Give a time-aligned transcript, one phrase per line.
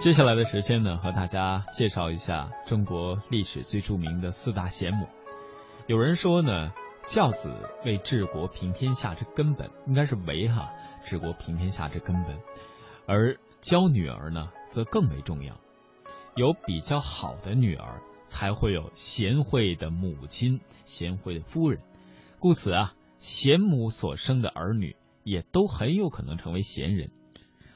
[0.00, 5.06] 接下来的时间呢，和大家介绍一下中国历史最著名的四大贤母。
[5.86, 6.72] 有人说呢，
[7.06, 7.52] 教子
[7.84, 10.72] 为治国平天下之根本，应该是为哈
[11.04, 12.38] 治国平天下之根本，
[13.06, 15.60] 而教女儿呢，则更为重要。
[16.34, 21.78] 有比较好的女儿，才会有贤惠的母亲、贤惠的夫人。
[22.38, 27.10] 故此啊，贤母所生的儿女，也都很有可能成为贤人。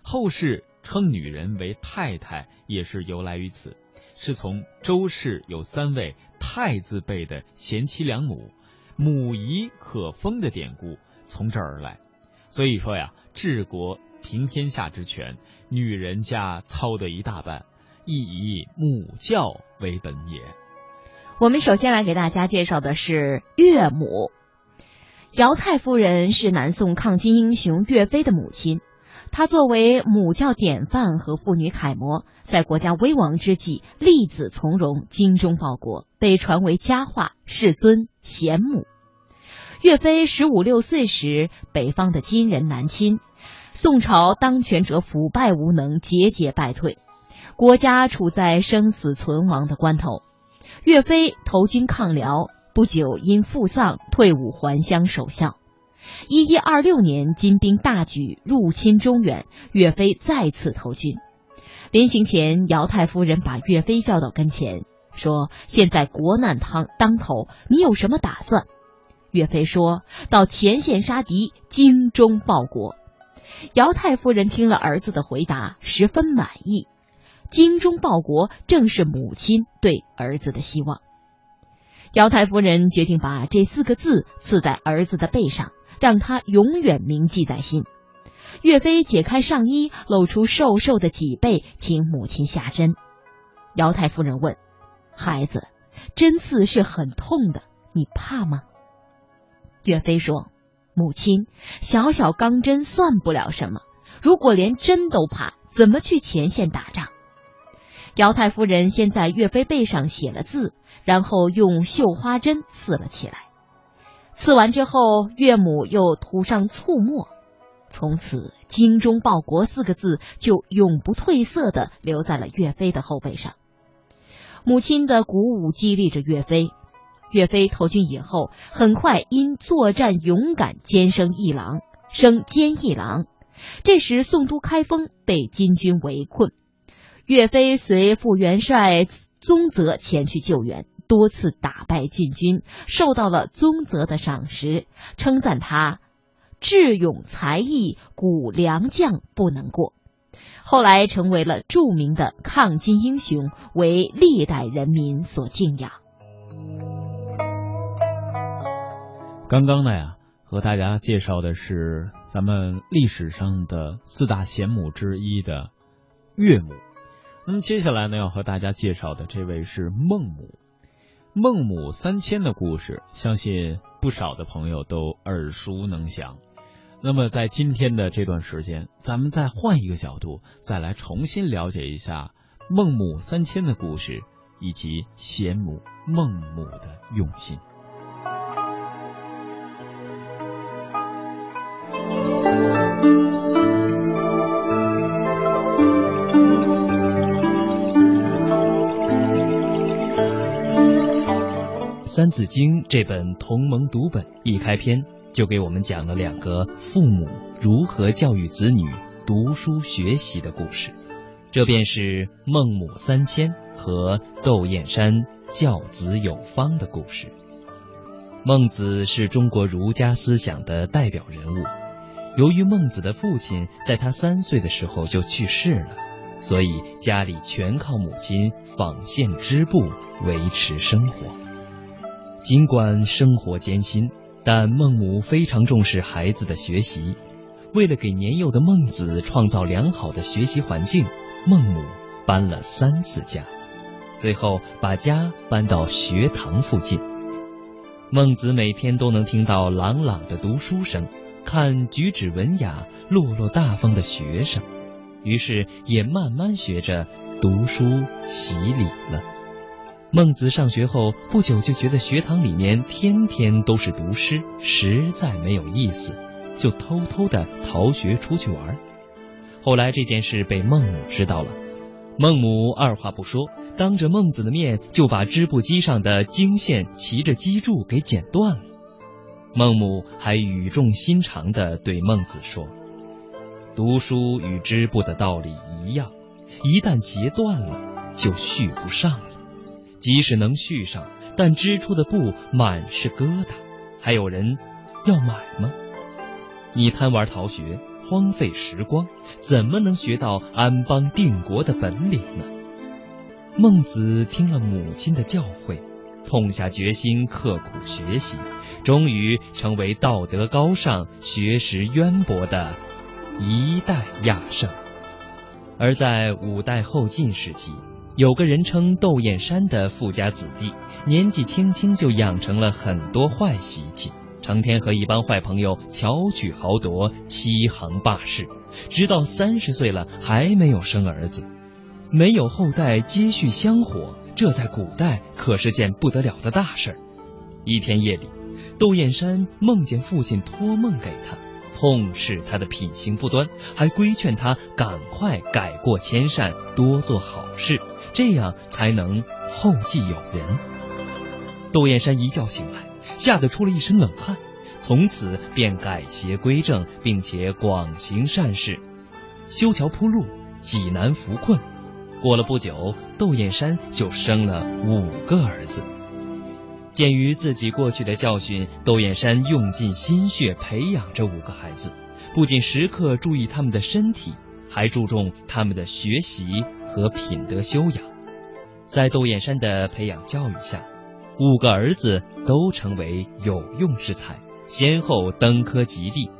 [0.02, 0.64] 后世。
[0.84, 3.76] 称女人为太太也是由来于此，
[4.14, 8.52] 是从周氏有三位太字辈的贤妻良母，
[8.94, 11.98] 母仪可封的典故从这儿而来。
[12.48, 15.38] 所以说呀，治国平天下之权，
[15.68, 17.64] 女人家操得一大半，
[18.04, 20.40] 亦以母教为本也。
[21.40, 24.30] 我们首先来给大家介绍的是岳母，
[25.32, 28.80] 姚太夫人是南宋抗金英雄岳飞的母亲。
[29.34, 38.84] 她作为母教典范和妇女楷模，在国家危亡之际，立子从容，精忠报国，被传为佳话，世尊贤母。
[39.82, 43.18] 岳飞十五六岁时，北方的金人南侵，
[43.72, 46.96] 宋朝当权者腐败无能，节节败退，
[47.56, 50.22] 国家处在生死存亡的关头。
[50.84, 55.56] 岳飞投军抗辽，不久因父丧，退伍还乡守孝。
[56.28, 61.16] 一一二六年，金兵大举入侵中原，岳飞再次投军。
[61.90, 64.82] 临行前，姚太夫人把岳飞叫到跟前，
[65.14, 68.64] 说：“现在国难当当头，你有什么打算？”
[69.30, 72.96] 岳飞说到：“前线杀敌，精忠报国。”
[73.74, 76.88] 姚太夫人听了儿子的回答，十分满意。
[77.50, 81.00] 精忠报国，正是母亲对儿子的希望。
[82.12, 85.70] 姚太夫人决定把这四个字刺在儿子的背上。
[86.00, 87.84] 让他永远铭记在心。
[88.62, 92.94] 岳飞解开上衣，露出瘦瘦的脊背，请母亲下针。
[93.74, 94.56] 姚太夫人问
[95.16, 95.66] ：“孩子，
[96.14, 98.62] 针刺是很痛的，你怕吗？”
[99.84, 100.50] 岳飞说
[100.94, 101.46] ：“母亲，
[101.80, 103.80] 小小钢针算不了什么，
[104.22, 107.08] 如果连针都怕，怎么去前线打仗？”
[108.16, 113.48] 姚太夫人先在岳飞背上写了字，然后用绣花针刺了起来。
[114.44, 117.28] 刺完之后，岳母又涂上醋墨，
[117.88, 123.54] 从此“精忠报国”四个字就永不褪色的留在了岳飞的后背上。
[124.62, 126.68] 母亲的鼓舞激励着岳飞。
[127.32, 131.80] 岳飞投军以后，很快因作战勇敢，兼升一郎，
[132.10, 133.24] 升兼一郎。
[133.82, 136.52] 这时，宋都开封被金军围困，
[137.24, 139.06] 岳飞随副元帅
[139.40, 140.84] 宗泽前去救援。
[141.06, 146.00] 多次打败晋军，受到了宗泽的赏识，称赞他
[146.60, 149.92] 智勇才艺，古良将不能过。
[150.64, 155.90] 后来成为了著名的抗金英雄，为历代人民所敬仰。
[159.46, 165.70] 刚刚呢呀，和大家介绍的是咱们历史上的四大贤母之一的
[166.34, 166.72] 岳母。
[167.46, 170.58] 那么接下来呢，要和大家介绍的这位是孟母。
[171.36, 176.38] 孟母三迁的故事，相信不少的朋友都耳熟能详。
[177.02, 182.30] 那么，在今天的这段时间，咱们再换一个角度，再来重新了解一下
[182.70, 184.22] 孟母三迁的故事，
[184.60, 187.58] 以及贤母孟母的用心。
[202.14, 205.02] 《三字经》这本同盟读本一开篇
[205.32, 207.26] 就给我们讲了两个父母
[207.60, 208.88] 如何教育子女
[209.26, 210.92] 读书学习的故事，
[211.50, 217.32] 这便是孟母三迁和窦燕山教子有方的故事。
[218.44, 221.64] 孟子是中国儒家思想的代表人物，
[222.38, 225.88] 由于孟子的父亲在他三岁的时候就去世了，
[226.38, 229.80] 所以家里全靠母亲纺线织布
[230.24, 231.43] 维持生活。
[232.44, 234.10] 尽管生活艰辛，
[234.44, 237.16] 但孟母非常重视孩子的学习。
[237.72, 241.06] 为了给年幼的孟子创造良好的学习环境，
[241.46, 241.80] 孟母
[242.26, 243.44] 搬了三次家，
[244.18, 247.00] 最后把家搬到学堂附近。
[248.10, 251.08] 孟子每天都能听到朗朗的读书声，
[251.46, 254.62] 看举止文雅、落落大方的学生，
[255.22, 257.06] 于是也慢慢学着
[257.40, 257.84] 读书
[258.26, 259.22] 习礼了。
[260.14, 266.14] 孟子上学后不久，就觉得学堂里面天天都是读诗，实在没有意思，
[266.56, 268.78] 就偷偷的逃学出去玩。
[269.64, 271.50] 后来这件事被孟母知道了，
[272.16, 278.62] 孟母二话不说，当着孟子的面就把织布机上的经线骑着机杼给剪断了。
[279.52, 282.68] 孟母还语重心长地对孟子说
[283.74, 285.52] ：“读书与织布的道理
[285.84, 286.12] 一样，
[286.62, 289.33] 一旦截断了，就续不上了。
[290.04, 293.46] 即使能续上，但织出的布满是疙瘩，
[294.02, 294.58] 还有人
[295.06, 295.72] 要买吗？
[296.74, 299.06] 你贪玩逃学，荒废时光，
[299.40, 302.44] 怎么能学到安邦定国的本领呢？”
[303.56, 305.80] 孟子听了母亲的教诲，
[306.26, 308.38] 痛下决心，刻苦学习。
[308.82, 312.74] 终于成为道德高尚、学识渊博的
[313.40, 314.68] 一代亚圣。
[315.78, 317.72] 而在五代后晋时期，
[318.16, 320.72] 有个人称窦燕山的富家子弟，
[321.04, 328.46] 年纪轻轻就养成了很多坏习气，成天和一帮坏朋友巧取豪夺、欺行霸市，
[328.88, 331.44] 直到三十岁了还没有生儿子，
[332.12, 336.96] 没有后代接续香火，这在古代可是件不得了的大事儿。
[337.64, 338.28] 一天夜里。
[338.78, 341.36] 窦燕山梦见父亲托梦给他，
[341.76, 347.80] 痛斥他的品行不端，还规劝他赶快改过迁善，多做好事，
[348.14, 349.22] 这样才能
[349.52, 350.58] 后继有人。
[351.72, 354.36] 窦燕山一觉醒来，吓得出了一身冷汗，
[354.80, 358.78] 从此便改邪归正，并且广行善事，
[359.48, 360.24] 修桥铺路，
[360.60, 361.58] 济难扶困。
[362.22, 365.82] 过了不久，窦燕山就生了五个儿子。
[366.92, 371.92] 鉴于自己过去的教训，窦燕山用尽心血培养这五个孩子，
[372.36, 374.32] 不仅时刻注意他们的身体，
[374.70, 376.46] 还注重他们的学习
[376.94, 377.92] 和品德修养。
[378.84, 380.86] 在窦燕山的培养教育下，
[381.40, 384.38] 五个儿子都成为有用之才，
[384.68, 386.30] 先后登科及第。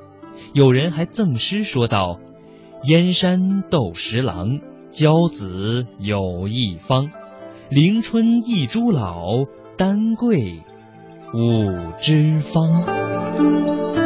[0.53, 2.21] 有人还赠诗说道
[2.89, 4.61] ：“燕山窦十郎，
[4.91, 7.11] 骄子有一方，
[7.69, 9.45] 临春一株老。”
[9.77, 10.62] 丹桂
[11.35, 14.04] 五枝芳。